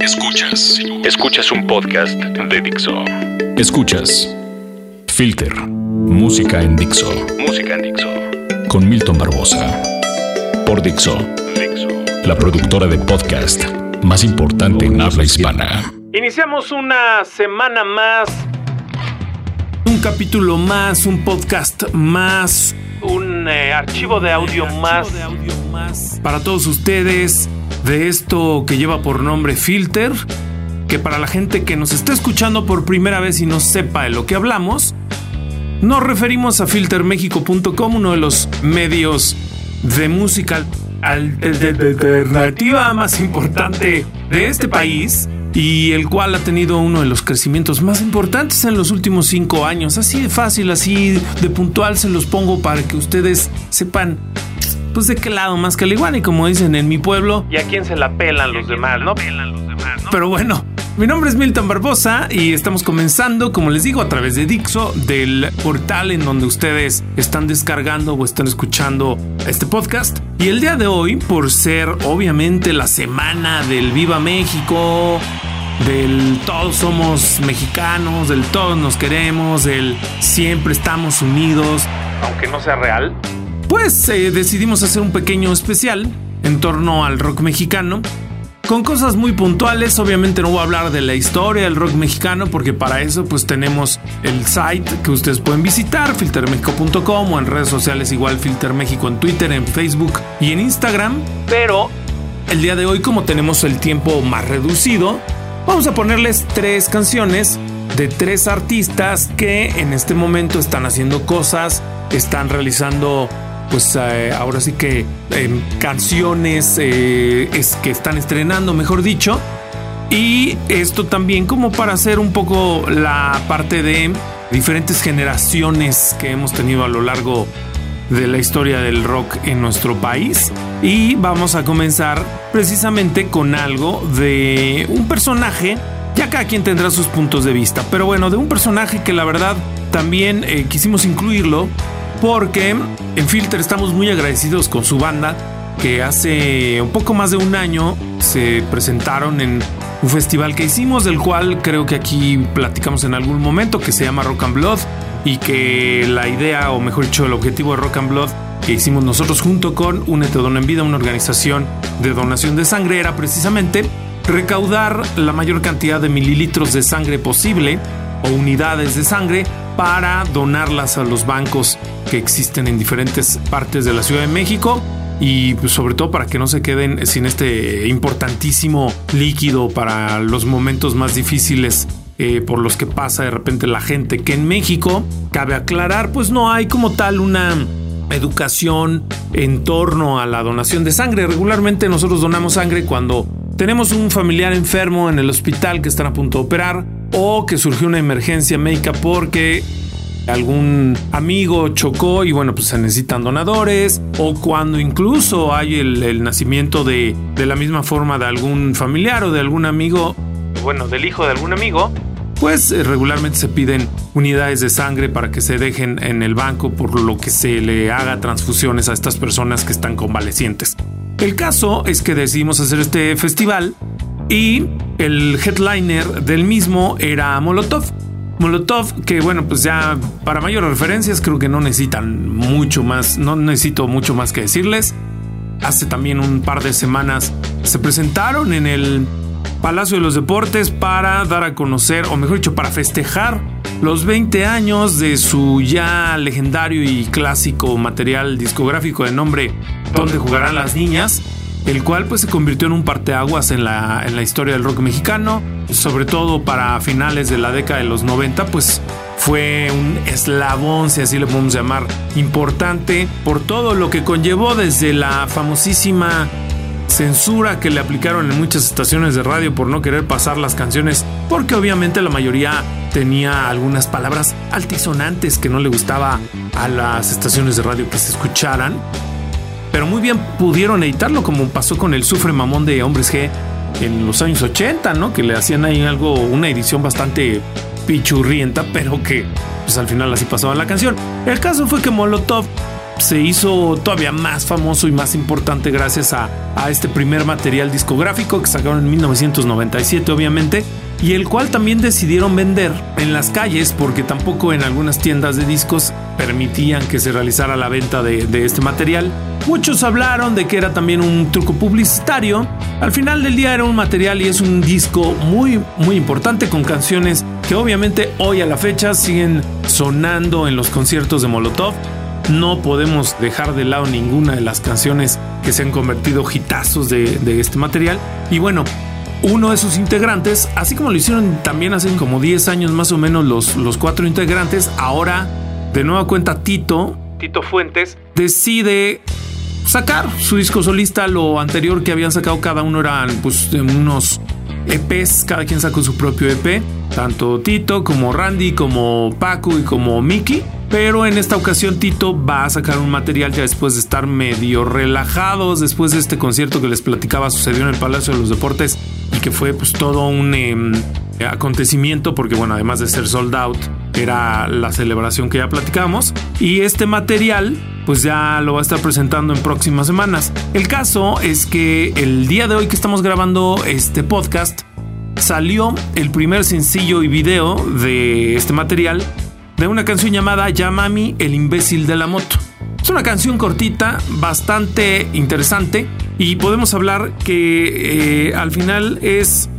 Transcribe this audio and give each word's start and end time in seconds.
Escuchas. 0.00 0.80
Escuchas 1.04 1.52
un 1.52 1.66
podcast 1.66 2.14
de 2.14 2.60
Dixo. 2.62 3.04
Escuchas. 3.58 4.34
Filter. 5.08 5.54
Música 5.54 6.62
en 6.62 6.74
Dixo. 6.74 7.12
Música 7.38 7.74
en 7.74 7.82
Dixo. 7.82 8.08
Con 8.68 8.88
Milton 8.88 9.18
Barbosa. 9.18 9.82
Por 10.64 10.80
Dixo. 10.80 11.18
Dixo. 11.54 11.88
La 12.24 12.34
productora 12.34 12.86
de 12.86 12.96
podcast 12.98 13.62
más 14.02 14.24
importante 14.24 14.86
en 14.86 15.02
habla 15.02 15.22
hispana. 15.22 15.92
Iniciamos 16.14 16.72
una 16.72 17.22
semana 17.26 17.84
más. 17.84 18.30
Un 19.84 20.00
capítulo 20.00 20.56
más, 20.56 21.04
un 21.04 21.24
podcast 21.24 21.90
más, 21.92 22.74
un 23.02 23.46
eh, 23.48 23.74
archivo 23.74 24.18
de 24.18 24.32
audio 24.32 24.64
más 24.66 25.08
para 26.22 26.42
todos 26.42 26.66
ustedes 26.66 27.48
de 27.84 28.08
esto 28.08 28.64
que 28.66 28.76
lleva 28.76 29.02
por 29.02 29.22
nombre 29.22 29.56
Filter, 29.56 30.12
que 30.88 30.98
para 30.98 31.18
la 31.18 31.26
gente 31.26 31.64
que 31.64 31.76
nos 31.76 31.92
está 31.92 32.12
escuchando 32.12 32.66
por 32.66 32.84
primera 32.84 33.20
vez 33.20 33.40
y 33.40 33.46
no 33.46 33.60
sepa 33.60 34.04
de 34.04 34.10
lo 34.10 34.26
que 34.26 34.34
hablamos, 34.34 34.94
nos 35.82 36.02
referimos 36.02 36.60
a 36.60 36.66
filtermexico.com, 36.66 37.94
uno 37.94 38.10
de 38.10 38.16
los 38.18 38.48
medios 38.62 39.36
de 39.82 40.08
música 40.08 40.64
alternativa 41.02 42.92
más 42.92 43.20
importante 43.20 44.04
de 44.30 44.46
este 44.46 44.68
país 44.68 45.28
y 45.52 45.92
el 45.92 46.08
cual 46.08 46.34
ha 46.34 46.38
tenido 46.38 46.78
uno 46.78 47.00
de 47.00 47.06
los 47.06 47.22
crecimientos 47.22 47.82
más 47.82 48.00
importantes 48.00 48.64
en 48.64 48.76
los 48.76 48.90
últimos 48.90 49.26
cinco 49.26 49.66
años. 49.66 49.98
Así 49.98 50.22
de 50.22 50.28
fácil, 50.28 50.70
así 50.70 51.20
de 51.40 51.50
puntual 51.50 51.98
se 51.98 52.08
los 52.08 52.26
pongo 52.26 52.60
para 52.60 52.82
que 52.82 52.96
ustedes 52.96 53.50
sepan 53.70 54.18
pues 54.92 55.06
de 55.06 55.16
qué 55.16 55.30
lado 55.30 55.56
más 55.56 55.76
que 55.76 55.84
el 55.84 55.92
igual 55.92 56.16
y 56.16 56.22
como 56.22 56.46
dicen 56.46 56.74
en 56.74 56.88
mi 56.88 56.98
pueblo 56.98 57.44
y 57.50 57.56
a 57.56 57.62
quién 57.64 57.84
se 57.84 57.96
la 57.96 58.10
pelan 58.10 58.52
los 58.52 58.68
demás, 58.68 59.00
¿no? 59.00 59.14
Pero 60.10 60.28
bueno, 60.28 60.64
mi 60.96 61.06
nombre 61.06 61.30
es 61.30 61.36
Milton 61.36 61.68
Barbosa 61.68 62.28
y 62.30 62.52
estamos 62.52 62.82
comenzando, 62.82 63.52
como 63.52 63.70
les 63.70 63.84
digo, 63.84 64.00
a 64.00 64.08
través 64.08 64.34
de 64.34 64.44
Dixo, 64.44 64.92
del 65.06 65.50
portal 65.62 66.10
en 66.10 66.24
donde 66.24 66.46
ustedes 66.46 67.04
están 67.16 67.46
descargando 67.46 68.14
o 68.14 68.24
están 68.24 68.46
escuchando 68.46 69.16
este 69.46 69.66
podcast. 69.66 70.18
Y 70.38 70.48
el 70.48 70.60
día 70.60 70.76
de 70.76 70.86
hoy, 70.86 71.16
por 71.16 71.50
ser 71.50 71.88
obviamente 72.04 72.72
la 72.72 72.86
semana 72.86 73.62
del 73.62 73.92
Viva 73.92 74.18
México, 74.18 75.20
del 75.86 76.38
todos 76.44 76.76
somos 76.76 77.40
mexicanos, 77.40 78.28
del 78.28 78.42
todos 78.46 78.76
nos 78.76 78.96
queremos, 78.96 79.64
del 79.64 79.96
siempre 80.18 80.72
estamos 80.72 81.22
unidos, 81.22 81.84
aunque 82.22 82.46
no 82.48 82.60
sea 82.60 82.76
real, 82.76 83.14
pues 83.70 84.04
decidimos 84.06 84.82
hacer 84.82 85.00
un 85.00 85.12
pequeño 85.12 85.52
especial 85.52 86.08
en 86.42 86.60
torno 86.60 87.04
al 87.04 87.20
rock 87.20 87.38
mexicano. 87.40 88.02
Con 88.66 88.82
cosas 88.82 89.14
muy 89.14 89.30
puntuales, 89.30 89.96
obviamente 90.00 90.42
no 90.42 90.50
voy 90.50 90.58
a 90.58 90.62
hablar 90.62 90.90
de 90.90 91.00
la 91.00 91.14
historia 91.14 91.62
del 91.62 91.76
rock 91.76 91.92
mexicano 91.92 92.48
porque 92.48 92.72
para 92.72 93.00
eso 93.00 93.26
pues 93.26 93.46
tenemos 93.46 94.00
el 94.24 94.44
site 94.44 94.90
que 95.04 95.12
ustedes 95.12 95.38
pueden 95.38 95.62
visitar, 95.62 96.16
filtermexico.com 96.16 97.32
o 97.32 97.38
en 97.38 97.46
redes 97.46 97.68
sociales 97.68 98.10
igual 98.10 98.38
Filter 98.38 98.74
México 98.74 99.06
en 99.06 99.20
Twitter, 99.20 99.52
en 99.52 99.64
Facebook 99.64 100.14
y 100.40 100.50
en 100.50 100.58
Instagram. 100.58 101.22
Pero 101.46 101.90
el 102.50 102.62
día 102.62 102.74
de 102.74 102.86
hoy 102.86 102.98
como 102.98 103.22
tenemos 103.22 103.62
el 103.62 103.78
tiempo 103.78 104.20
más 104.20 104.48
reducido, 104.48 105.20
vamos 105.64 105.86
a 105.86 105.94
ponerles 105.94 106.44
tres 106.54 106.88
canciones 106.88 107.56
de 107.96 108.08
tres 108.08 108.48
artistas 108.48 109.30
que 109.36 109.68
en 109.68 109.92
este 109.92 110.14
momento 110.14 110.58
están 110.58 110.86
haciendo 110.86 111.24
cosas, 111.24 111.84
están 112.10 112.48
realizando 112.48 113.28
pues 113.70 113.96
eh, 113.96 114.32
ahora 114.32 114.60
sí 114.60 114.72
que 114.72 115.04
em, 115.30 115.60
canciones 115.78 116.76
eh, 116.78 117.48
es 117.52 117.76
que 117.76 117.90
están 117.90 118.18
estrenando, 118.18 118.74
mejor 118.74 119.02
dicho. 119.02 119.38
Y 120.10 120.58
esto 120.68 121.06
también 121.06 121.46
como 121.46 121.70
para 121.70 121.92
hacer 121.92 122.18
un 122.18 122.32
poco 122.32 122.84
la 122.90 123.40
parte 123.46 123.82
de 123.82 124.12
diferentes 124.50 125.02
generaciones 125.02 126.16
que 126.18 126.32
hemos 126.32 126.52
tenido 126.52 126.84
a 126.84 126.88
lo 126.88 127.00
largo 127.00 127.46
de 128.10 128.26
la 128.26 128.38
historia 128.38 128.80
del 128.80 129.04
rock 129.04 129.36
en 129.44 129.60
nuestro 129.62 129.94
país. 129.96 130.52
Y 130.82 131.14
vamos 131.14 131.54
a 131.54 131.64
comenzar 131.64 132.24
precisamente 132.52 133.28
con 133.28 133.54
algo 133.54 134.02
de 134.16 134.86
un 134.88 135.06
personaje, 135.06 135.78
ya 136.16 136.28
cada 136.28 136.44
quien 136.44 136.64
tendrá 136.64 136.90
sus 136.90 137.06
puntos 137.06 137.44
de 137.44 137.52
vista, 137.52 137.84
pero 137.90 138.06
bueno, 138.06 138.30
de 138.30 138.36
un 138.36 138.48
personaje 138.48 139.02
que 139.04 139.12
la 139.12 139.24
verdad 139.24 139.56
también 139.92 140.42
eh, 140.44 140.66
quisimos 140.68 141.04
incluirlo 141.04 141.68
porque 142.20 142.70
en 142.70 143.28
Filter 143.28 143.60
estamos 143.60 143.92
muy 143.92 144.10
agradecidos 144.10 144.68
con 144.68 144.84
su 144.84 144.98
banda 144.98 145.36
que 145.80 146.02
hace 146.02 146.80
un 146.82 146.90
poco 146.90 147.14
más 147.14 147.30
de 147.30 147.38
un 147.38 147.54
año 147.54 147.96
se 148.18 148.62
presentaron 148.70 149.40
en 149.40 149.62
un 150.02 150.08
festival 150.08 150.54
que 150.54 150.64
hicimos, 150.64 151.04
del 151.04 151.18
cual 151.18 151.62
creo 151.62 151.86
que 151.86 151.94
aquí 151.94 152.38
platicamos 152.54 153.04
en 153.04 153.14
algún 153.14 153.40
momento, 153.40 153.78
que 153.78 153.92
se 153.92 154.04
llama 154.04 154.22
Rock 154.22 154.42
and 154.44 154.54
Blood, 154.54 154.78
y 155.24 155.38
que 155.38 156.06
la 156.08 156.28
idea, 156.28 156.70
o 156.70 156.80
mejor 156.80 157.04
dicho, 157.04 157.24
el 157.24 157.32
objetivo 157.32 157.72
de 157.72 157.76
Rock 157.78 157.96
and 157.98 158.10
Blood 158.10 158.30
que 158.64 158.72
hicimos 158.74 159.02
nosotros 159.04 159.40
junto 159.40 159.74
con 159.74 160.04
Únete 160.06 160.38
Dona 160.38 160.60
en 160.60 160.66
Vida, 160.66 160.82
una 160.82 160.96
organización 160.96 161.66
de 162.02 162.10
donación 162.10 162.56
de 162.56 162.66
sangre, 162.66 163.00
era 163.00 163.16
precisamente 163.16 163.84
recaudar 164.26 165.02
la 165.16 165.32
mayor 165.32 165.62
cantidad 165.62 165.98
de 165.98 166.10
mililitros 166.10 166.74
de 166.74 166.82
sangre 166.82 167.18
posible 167.18 167.78
o 168.22 168.28
unidades 168.28 168.94
de 168.94 169.04
sangre 169.04 169.46
para 169.76 170.24
donarlas 170.32 170.98
a 170.98 171.04
los 171.04 171.24
bancos 171.24 171.78
que 172.10 172.18
existen 172.18 172.66
en 172.66 172.78
diferentes 172.78 173.38
partes 173.50 173.84
de 173.84 173.92
la 173.92 174.02
Ciudad 174.02 174.22
de 174.22 174.26
México 174.26 174.82
y 175.20 175.54
pues, 175.54 175.72
sobre 175.72 175.94
todo 175.94 176.10
para 176.10 176.26
que 176.26 176.38
no 176.38 176.46
se 176.46 176.60
queden 176.60 177.06
sin 177.06 177.24
este 177.24 177.86
importantísimo 177.86 178.92
líquido 179.12 179.68
para 179.68 180.18
los 180.18 180.44
momentos 180.44 180.94
más 180.94 181.14
difíciles 181.14 181.86
eh, 182.18 182.40
por 182.40 182.58
los 182.58 182.76
que 182.76 182.86
pasa 182.86 183.22
de 183.22 183.30
repente 183.30 183.66
la 183.66 183.80
gente 183.80 184.18
que 184.18 184.34
en 184.34 184.48
México 184.48 185.04
cabe 185.30 185.54
aclarar 185.54 186.10
pues 186.10 186.30
no 186.30 186.50
hay 186.52 186.66
como 186.66 186.90
tal 186.92 187.20
una 187.20 187.54
educación 188.10 189.04
en 189.32 189.62
torno 189.62 190.20
a 190.20 190.26
la 190.26 190.42
donación 190.42 190.82
de 190.82 190.90
sangre. 190.90 191.28
Regularmente 191.28 191.88
nosotros 191.88 192.20
donamos 192.20 192.54
sangre 192.54 192.84
cuando 192.84 193.26
tenemos 193.56 193.92
un 193.92 194.10
familiar 194.10 194.52
enfermo 194.52 195.08
en 195.10 195.18
el 195.20 195.30
hospital 195.30 195.80
que 195.80 195.88
están 195.88 196.06
a 196.06 196.12
punto 196.12 196.38
de 196.38 196.44
operar 196.44 196.84
o 197.12 197.46
que 197.46 197.56
surgió 197.56 197.86
una 197.86 197.98
emergencia 197.98 198.58
médica 198.58 198.92
porque 198.92 199.62
algún 200.26 200.96
amigo 201.12 201.68
chocó 201.70 202.24
y 202.24 202.32
bueno, 202.32 202.54
pues 202.54 202.68
se 202.68 202.78
necesitan 202.78 203.22
donadores, 203.22 204.00
o 204.18 204.34
cuando 204.34 204.78
incluso 204.78 205.54
hay 205.54 205.76
el, 205.76 206.22
nacimiento 206.22 206.84
de, 206.84 207.16
de 207.34 207.46
la 207.46 207.56
misma 207.56 207.82
forma 207.82 208.18
de 208.18 208.26
algún 208.26 208.74
familiar 208.74 209.24
o 209.24 209.32
de 209.32 209.40
algún 209.40 209.66
amigo, 209.66 210.14
bueno, 210.62 210.88
del 210.88 211.04
hijo 211.04 211.24
de 211.24 211.30
algún 211.30 211.52
amigo, 211.52 211.92
pues 212.40 212.72
eh, 212.72 212.82
regularmente 212.82 213.38
se 213.38 213.48
piden 213.48 213.86
unidades 214.14 214.60
de 214.60 214.70
sangre 214.70 215.08
para 215.08 215.30
que 215.30 215.42
se 215.42 215.58
dejen 215.58 216.02
en 216.02 216.22
el 216.22 216.34
banco 216.34 216.70
por 216.70 216.98
lo 216.98 217.18
que 217.18 217.30
se 217.30 217.60
le 217.60 217.92
haga 217.92 218.18
transfusiones 218.20 218.88
a 218.88 218.94
estas 218.94 219.18
personas 219.18 219.64
que 219.64 219.72
están 219.72 219.94
convalecientes. 219.94 220.76
El 221.18 221.36
caso 221.36 221.84
es 221.84 222.00
que 222.00 222.14
decidimos 222.14 222.58
hacer 222.60 222.80
este 222.80 223.14
festival 223.16 223.74
y 224.30 224.66
el 224.96 225.38
headliner 225.44 226.24
del 226.24 226.44
mismo 226.44 226.96
era 226.98 227.38
Molotov. 227.40 227.84
Molotov, 228.40 229.04
que 229.04 229.20
bueno, 229.20 229.46
pues 229.46 229.62
ya 229.62 229.98
para 230.24 230.40
mayores 230.40 230.70
referencias 230.70 231.20
creo 231.20 231.38
que 231.38 231.50
no 231.50 231.60
necesitan 231.60 232.26
mucho 232.26 232.82
más, 232.82 233.18
no 233.18 233.36
necesito 233.36 233.86
mucho 233.86 234.14
más 234.14 234.32
que 234.32 234.40
decirles. 234.40 234.94
Hace 235.60 235.84
también 235.84 236.20
un 236.20 236.40
par 236.40 236.62
de 236.62 236.72
semanas 236.72 237.34
se 237.64 237.78
presentaron 237.78 238.54
en 238.54 238.66
el 238.66 239.06
Palacio 239.60 239.98
de 239.98 240.02
los 240.02 240.14
Deportes 240.14 240.70
para 240.70 241.22
dar 241.26 241.44
a 241.44 241.54
conocer, 241.54 242.06
o 242.06 242.16
mejor 242.16 242.36
dicho, 242.36 242.54
para 242.54 242.70
festejar 242.70 243.42
los 243.82 244.06
20 244.06 244.46
años 244.46 244.98
de 244.98 245.18
su 245.18 245.60
ya 245.60 246.16
legendario 246.16 246.82
y 246.82 247.04
clásico 247.04 247.76
material 247.76 248.38
discográfico 248.38 249.04
de 249.04 249.12
nombre 249.12 249.52
Donde 249.94 250.16
jugarán 250.18 250.54
las 250.54 250.74
niñas 250.76 251.22
el 251.66 251.84
cual 251.84 252.06
pues 252.06 252.22
se 252.22 252.26
convirtió 252.26 252.66
en 252.66 252.72
un 252.72 252.82
parteaguas 252.84 253.50
en 253.50 253.64
la, 253.64 254.04
en 254.06 254.16
la 254.16 254.22
historia 254.22 254.54
del 254.54 254.64
rock 254.64 254.80
mexicano, 254.80 255.42
sobre 255.70 256.04
todo 256.04 256.42
para 256.42 256.80
finales 256.80 257.30
de 257.30 257.38
la 257.38 257.52
década 257.52 257.80
de 257.80 257.86
los 257.86 258.02
90, 258.02 258.46
pues 258.46 258.80
fue 259.18 259.70
un 259.70 259.98
eslabón, 260.06 260.90
si 260.90 261.02
así 261.02 261.18
le 261.18 261.26
podemos 261.26 261.52
llamar, 261.52 261.86
importante 262.16 263.06
por 263.24 263.40
todo 263.40 263.74
lo 263.74 263.90
que 263.90 264.02
conllevó 264.02 264.54
desde 264.54 264.92
la 264.92 265.26
famosísima 265.28 266.28
censura 266.88 267.60
que 267.60 267.70
le 267.70 267.80
aplicaron 267.80 268.30
en 268.30 268.38
muchas 268.38 268.64
estaciones 268.64 269.14
de 269.14 269.22
radio 269.22 269.54
por 269.54 269.66
no 269.68 269.80
querer 269.82 270.06
pasar 270.06 270.38
las 270.38 270.54
canciones, 270.54 271.04
porque 271.28 271.54
obviamente 271.54 272.02
la 272.02 272.10
mayoría 272.10 272.64
tenía 272.92 273.48
algunas 273.48 273.86
palabras 273.86 274.34
altisonantes 274.50 275.38
que 275.38 275.48
no 275.48 275.60
le 275.60 275.68
gustaba 275.68 276.18
a 276.56 276.68
las 276.68 277.12
estaciones 277.12 277.56
de 277.56 277.62
radio 277.62 277.88
que 277.88 277.98
se 277.98 278.12
escucharan 278.12 278.74
pero 279.72 279.86
muy 279.86 280.00
bien 280.00 280.18
pudieron 280.38 280.82
editarlo 280.82 281.22
como 281.22 281.48
pasó 281.48 281.76
con 281.76 281.94
el 281.94 282.04
Sufre 282.04 282.32
Mamón 282.32 282.66
de 282.66 282.82
Hombres 282.82 283.12
G 283.12 283.30
en 283.80 284.06
los 284.06 284.20
años 284.22 284.42
80, 284.42 284.94
¿no? 284.94 285.12
Que 285.12 285.22
le 285.22 285.34
hacían 285.34 285.64
ahí 285.64 285.82
algo, 285.82 286.14
una 286.14 286.48
edición 286.48 286.82
bastante 286.82 287.40
pichurrienta, 287.86 288.64
pero 288.72 289.02
que 289.02 289.24
pues 289.64 289.78
al 289.78 289.88
final 289.88 290.12
así 290.12 290.24
pasaba 290.24 290.54
la 290.54 290.66
canción. 290.66 290.96
El 291.26 291.40
caso 291.40 291.66
fue 291.66 291.80
que 291.80 291.90
Molotov 291.90 292.44
se 292.98 293.20
hizo 293.20 293.78
todavía 293.82 294.12
más 294.12 294.44
famoso 294.44 294.86
y 294.86 294.92
más 294.92 295.14
importante 295.14 295.70
gracias 295.70 296.12
a, 296.12 296.28
a 296.54 296.68
este 296.68 296.86
primer 296.86 297.24
material 297.24 297.72
discográfico 297.72 298.42
que 298.42 298.46
sacaron 298.46 298.80
en 298.80 298.90
1997 298.90 300.12
obviamente 300.12 300.64
y 301.02 301.14
el 301.14 301.28
cual 301.28 301.50
también 301.50 301.80
decidieron 301.80 302.36
vender 302.36 302.72
en 302.98 303.12
las 303.12 303.30
calles 303.30 303.72
porque 303.72 304.02
tampoco 304.02 304.52
en 304.52 304.62
algunas 304.62 304.98
tiendas 304.98 305.36
de 305.36 305.46
discos 305.46 305.92
permitían 306.18 306.86
que 306.88 306.98
se 306.98 307.12
realizara 307.12 307.56
la 307.56 307.68
venta 307.68 308.02
de, 308.02 308.44
este 308.44 308.60
material. 308.60 309.10
Muchos 309.46 309.82
hablaron 309.82 310.34
de 310.34 310.46
que 310.46 310.58
era 310.58 310.74
también 310.74 311.00
un 311.00 311.32
truco 311.32 311.54
publicitario. 311.54 312.46
Al 312.80 312.92
final 312.92 313.22
del 313.22 313.36
día 313.36 313.54
era 313.54 313.64
un 313.64 313.74
material 313.74 314.20
y 314.20 314.28
es 314.28 314.40
un 314.40 314.60
disco 314.60 315.14
muy 315.14 315.60
muy 315.78 315.96
importante 315.96 316.48
con 316.48 316.62
canciones 316.62 317.24
que 317.48 317.54
obviamente 317.54 318.12
hoy 318.18 318.42
a 318.42 318.46
la 318.46 318.56
fecha 318.56 318.92
siguen 318.94 319.42
sonando 319.66 320.46
en 320.46 320.56
los 320.56 320.68
conciertos 320.68 321.22
de 321.22 321.28
Molotov. 321.28 321.74
No 322.28 322.60
podemos 322.60 323.16
dejar 323.20 323.54
de 323.54 323.64
lado 323.64 323.86
ninguna 323.86 324.34
de 324.34 324.42
las 324.42 324.60
canciones 324.60 325.18
que 325.42 325.52
se 325.52 325.62
han 325.62 325.70
convertido 325.70 326.22
hitazos 326.30 326.90
de 326.90 327.40
este 327.40 327.56
material. 327.56 327.98
Y 328.30 328.38
bueno, 328.38 328.64
uno 329.22 329.50
de 329.50 329.56
sus 329.56 329.76
integrantes, 329.76 330.48
así 330.56 330.74
como 330.74 330.90
lo 330.90 330.96
hicieron 330.96 331.38
también 331.42 331.74
hace 331.74 331.94
como 331.96 332.20
10 332.20 332.48
años 332.48 332.70
más 332.72 332.92
o 332.92 332.98
menos 332.98 333.24
los, 333.24 333.56
los 333.56 333.76
cuatro 333.76 334.06
integrantes, 334.06 334.70
ahora 334.78 335.28
de 335.72 335.84
nueva 335.84 336.06
cuenta 336.06 336.42
Tito, 336.42 336.96
Tito 337.18 337.42
Fuentes, 337.42 337.98
decide 338.14 339.00
sacar 339.66 340.10
su 340.18 340.36
disco 340.36 340.62
solista. 340.62 341.06
Lo 341.06 341.38
anterior 341.38 341.82
que 341.82 341.92
habían 341.92 342.12
sacado 342.12 342.40
cada 342.40 342.62
uno 342.62 342.80
eran 342.80 343.10
pues 343.22 343.52
unos 343.52 344.20
EPs, 344.66 345.24
cada 345.26 345.44
quien 345.44 345.60
sacó 345.60 345.82
su 345.82 345.96
propio 345.96 346.28
EP, 346.28 346.62
tanto 346.94 347.40
Tito 347.40 347.84
como 347.84 348.12
Randy, 348.12 348.52
como 348.52 349.14
Paco 349.18 349.58
y 349.58 349.62
como 349.62 350.00
Mickey. 350.02 350.42
Pero 350.70 351.04
en 351.04 351.18
esta 351.18 351.36
ocasión 351.36 351.80
Tito 351.80 352.24
va 352.24 352.44
a 352.44 352.50
sacar 352.50 352.78
un 352.78 352.90
material 352.90 353.32
ya 353.32 353.42
después 353.42 353.74
de 353.74 353.80
estar 353.80 354.06
medio 354.06 354.64
relajados, 354.64 355.58
después 355.58 355.90
de 355.90 355.98
este 355.98 356.16
concierto 356.16 356.60
que 356.60 356.68
les 356.68 356.80
platicaba 356.80 357.28
sucedió 357.30 357.62
en 357.62 357.74
el 357.74 357.76
Palacio 357.76 358.14
de 358.14 358.20
los 358.20 358.28
Deportes 358.28 358.78
y 359.14 359.18
que 359.18 359.32
fue 359.32 359.52
pues 359.52 359.72
todo 359.72 360.06
un 360.06 360.32
eh, 360.32 361.26
acontecimiento 361.28 362.14
porque 362.14 362.36
bueno, 362.36 362.54
además 362.54 362.78
de 362.78 362.86
ser 362.86 363.08
sold 363.08 363.34
out, 363.34 363.58
era 363.94 364.46
la 364.46 364.70
celebración 364.70 365.28
que 365.28 365.38
ya 365.38 365.48
platicamos 365.48 366.14
y 366.38 366.60
este 366.60 366.86
material 366.86 367.56
pues 367.84 368.02
ya 368.02 368.40
lo 368.40 368.52
va 368.52 368.60
a 368.60 368.62
estar 368.62 368.78
presentando 368.78 369.34
en 369.34 369.42
próximas 369.42 369.88
semanas. 369.88 370.32
El 370.54 370.68
caso 370.68 371.20
es 371.20 371.46
que 371.46 371.92
el 371.96 372.28
día 372.28 372.46
de 372.46 372.54
hoy 372.54 372.68
que 372.68 372.76
estamos 372.76 373.02
grabando 373.02 373.56
este 373.66 374.04
podcast 374.04 374.60
salió 375.16 375.74
el 375.96 376.10
primer 376.10 376.44
sencillo 376.44 377.02
y 377.02 377.08
video 377.08 377.56
de 377.56 378.36
este 378.36 378.52
material 378.52 379.02
de 379.60 379.66
una 379.68 379.84
canción 379.84 380.12
llamada 380.12 380.48
Yamami, 380.48 381.16
el 381.18 381.34
imbécil 381.34 381.86
de 381.86 381.94
la 381.94 382.06
moto. 382.06 382.38
Es 382.82 382.88
una 382.88 383.02
canción 383.02 383.36
cortita, 383.36 383.98
bastante 384.08 385.06
interesante 385.12 385.86
y 386.16 386.36
podemos 386.36 386.72
hablar 386.72 387.12
que 387.18 388.28
eh, 388.28 388.34
al 388.34 388.52
final 388.52 388.98
es 389.02 389.50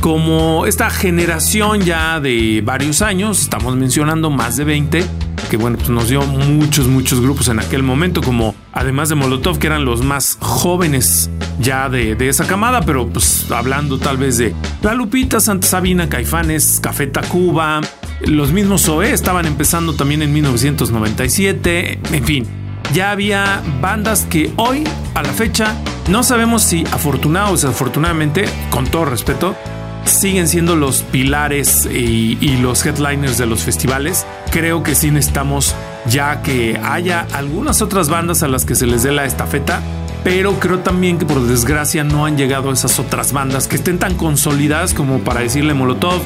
como 0.00 0.64
esta 0.64 0.90
generación 0.90 1.80
ya 1.80 2.20
de 2.20 2.62
varios 2.64 3.02
años, 3.02 3.40
estamos 3.40 3.74
mencionando 3.74 4.30
más 4.30 4.56
de 4.56 4.62
20, 4.62 5.04
que 5.50 5.56
bueno, 5.56 5.76
pues 5.76 5.90
nos 5.90 6.08
dio 6.08 6.22
muchos, 6.22 6.86
muchos 6.86 7.20
grupos 7.20 7.48
en 7.48 7.58
aquel 7.58 7.82
momento, 7.82 8.22
como 8.22 8.54
además 8.78 9.08
de 9.08 9.16
Molotov, 9.16 9.58
que 9.58 9.66
eran 9.66 9.84
los 9.84 10.04
más 10.04 10.38
jóvenes 10.40 11.30
ya 11.58 11.88
de, 11.88 12.16
esa 12.28 12.46
camada, 12.46 12.82
pero 12.82 13.08
pues 13.08 13.50
hablando 13.50 13.98
tal 13.98 14.18
vez 14.18 14.38
de 14.38 14.54
La 14.82 14.94
Lupita, 14.94 15.40
Santa 15.40 15.66
Sabina, 15.66 16.08
Caifanes, 16.08 16.78
Café 16.80 17.08
Tacuba, 17.08 17.80
los 18.20 18.52
mismos 18.52 18.82
Zoe 18.82 19.12
estaban 19.12 19.46
empezando 19.46 19.94
también 19.94 20.22
en 20.22 20.32
1997, 20.32 21.98
en 22.12 22.24
fin. 22.24 22.46
Ya 22.94 23.10
había 23.10 23.62
bandas 23.82 24.26
que 24.30 24.52
hoy, 24.56 24.84
a 25.14 25.22
la 25.22 25.32
fecha, 25.32 25.74
no 26.08 26.22
sabemos 26.22 26.62
si 26.62 26.84
afortunado 26.92 27.50
o 27.50 27.52
desafortunadamente, 27.56 28.44
con 28.70 28.86
todo 28.86 29.06
respeto, 29.06 29.56
siguen 30.04 30.46
siendo 30.46 30.76
los 30.76 31.02
pilares 31.02 31.84
y, 31.84 32.38
y, 32.40 32.58
los 32.58 32.86
headliners 32.86 33.38
de 33.38 33.46
los 33.46 33.64
festivales. 33.64 34.24
Creo 34.52 34.82
que 34.82 34.94
sí 34.94 35.10
necesitamos 35.10 35.74
ya 36.08 36.42
que 36.42 36.80
haya 36.82 37.26
algunas 37.32 37.82
otras 37.82 38.08
bandas 38.08 38.42
a 38.42 38.48
las 38.48 38.64
que 38.64 38.74
se 38.74 38.86
les 38.86 39.02
dé 39.02 39.12
la 39.12 39.24
estafeta, 39.24 39.80
pero 40.24 40.58
creo 40.60 40.80
también 40.80 41.18
que 41.18 41.26
por 41.26 41.40
desgracia 41.42 42.04
no 42.04 42.26
han 42.26 42.36
llegado 42.36 42.72
esas 42.72 42.98
otras 42.98 43.32
bandas 43.32 43.68
que 43.68 43.76
estén 43.76 43.98
tan 43.98 44.14
consolidadas 44.14 44.94
como 44.94 45.20
para 45.20 45.40
decirle 45.40 45.74
Molotov, 45.74 46.20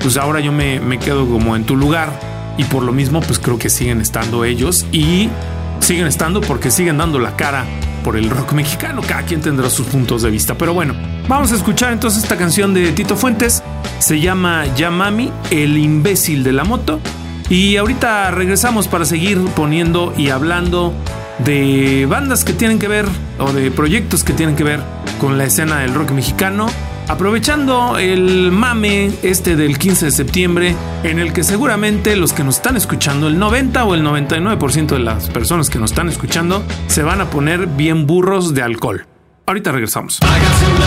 pues 0.00 0.16
ahora 0.16 0.40
yo 0.40 0.52
me, 0.52 0.80
me 0.80 0.98
quedo 0.98 1.26
como 1.28 1.56
en 1.56 1.64
tu 1.64 1.76
lugar 1.76 2.12
y 2.56 2.64
por 2.64 2.82
lo 2.82 2.92
mismo 2.92 3.20
pues 3.20 3.38
creo 3.38 3.58
que 3.58 3.70
siguen 3.70 4.00
estando 4.00 4.44
ellos 4.44 4.86
y 4.92 5.28
siguen 5.80 6.06
estando 6.06 6.40
porque 6.40 6.70
siguen 6.70 6.98
dando 6.98 7.18
la 7.18 7.36
cara 7.36 7.64
por 8.04 8.16
el 8.16 8.30
rock 8.30 8.52
mexicano. 8.52 9.02
Cada 9.06 9.22
quien 9.22 9.40
tendrá 9.40 9.70
sus 9.70 9.86
puntos 9.86 10.22
de 10.22 10.30
vista. 10.30 10.56
Pero 10.56 10.74
bueno, 10.74 10.94
vamos 11.28 11.52
a 11.52 11.56
escuchar 11.56 11.92
entonces 11.92 12.22
esta 12.22 12.36
canción 12.36 12.74
de 12.74 12.92
Tito 12.92 13.16
Fuentes. 13.16 13.62
Se 13.98 14.20
llama 14.20 14.66
Yamami, 14.76 15.32
el 15.50 15.78
imbécil 15.78 16.44
de 16.44 16.52
la 16.52 16.64
moto. 16.64 17.00
Y 17.50 17.76
ahorita 17.76 18.30
regresamos 18.30 18.88
para 18.88 19.04
seguir 19.04 19.38
poniendo 19.56 20.12
y 20.16 20.30
hablando 20.30 20.92
de 21.44 22.06
bandas 22.06 22.44
que 22.44 22.52
tienen 22.52 22.78
que 22.78 22.88
ver 22.88 23.06
o 23.38 23.52
de 23.52 23.70
proyectos 23.70 24.24
que 24.24 24.32
tienen 24.32 24.56
que 24.56 24.64
ver 24.64 24.80
con 25.20 25.38
la 25.38 25.44
escena 25.44 25.78
del 25.78 25.94
rock 25.94 26.10
mexicano 26.10 26.68
aprovechando 27.08 27.98
el 27.98 28.52
mame 28.52 29.10
este 29.22 29.56
del 29.56 29.78
15 29.78 30.06
de 30.06 30.10
septiembre, 30.12 30.76
en 31.02 31.18
el 31.18 31.32
que 31.32 31.42
seguramente 31.42 32.14
los 32.16 32.32
que 32.32 32.44
nos 32.44 32.56
están 32.56 32.76
escuchando, 32.76 33.28
el 33.28 33.38
90 33.38 33.84
o 33.84 33.94
el 33.94 34.04
99% 34.04 34.88
de 34.88 34.98
las 34.98 35.28
personas 35.30 35.70
que 35.70 35.78
nos 35.78 35.90
están 35.90 36.08
escuchando, 36.08 36.62
se 36.86 37.02
van 37.02 37.20
a 37.20 37.30
poner 37.30 37.66
bien 37.66 38.06
burros 38.06 38.54
de 38.54 38.62
alcohol. 38.62 39.06
Ahorita 39.46 39.72
regresamos. 39.72 40.20
segundo 40.60 40.84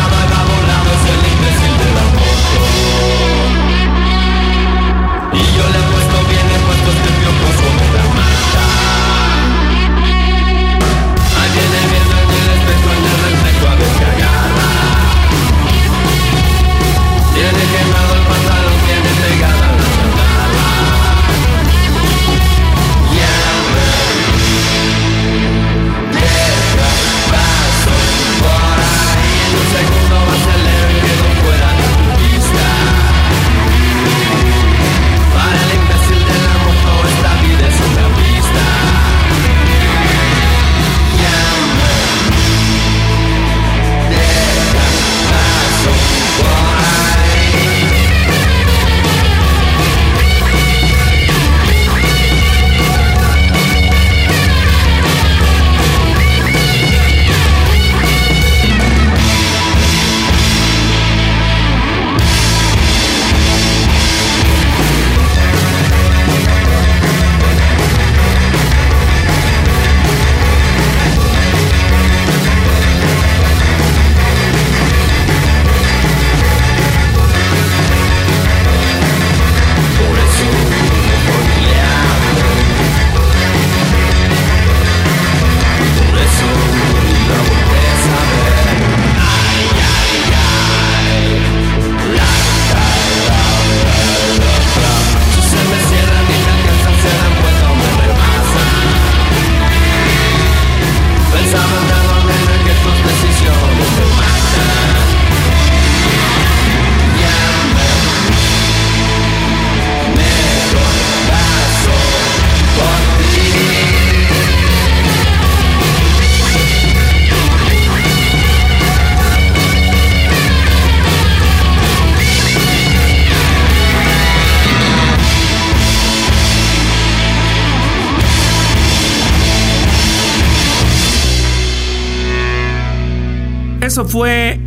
Fue 134.08 134.60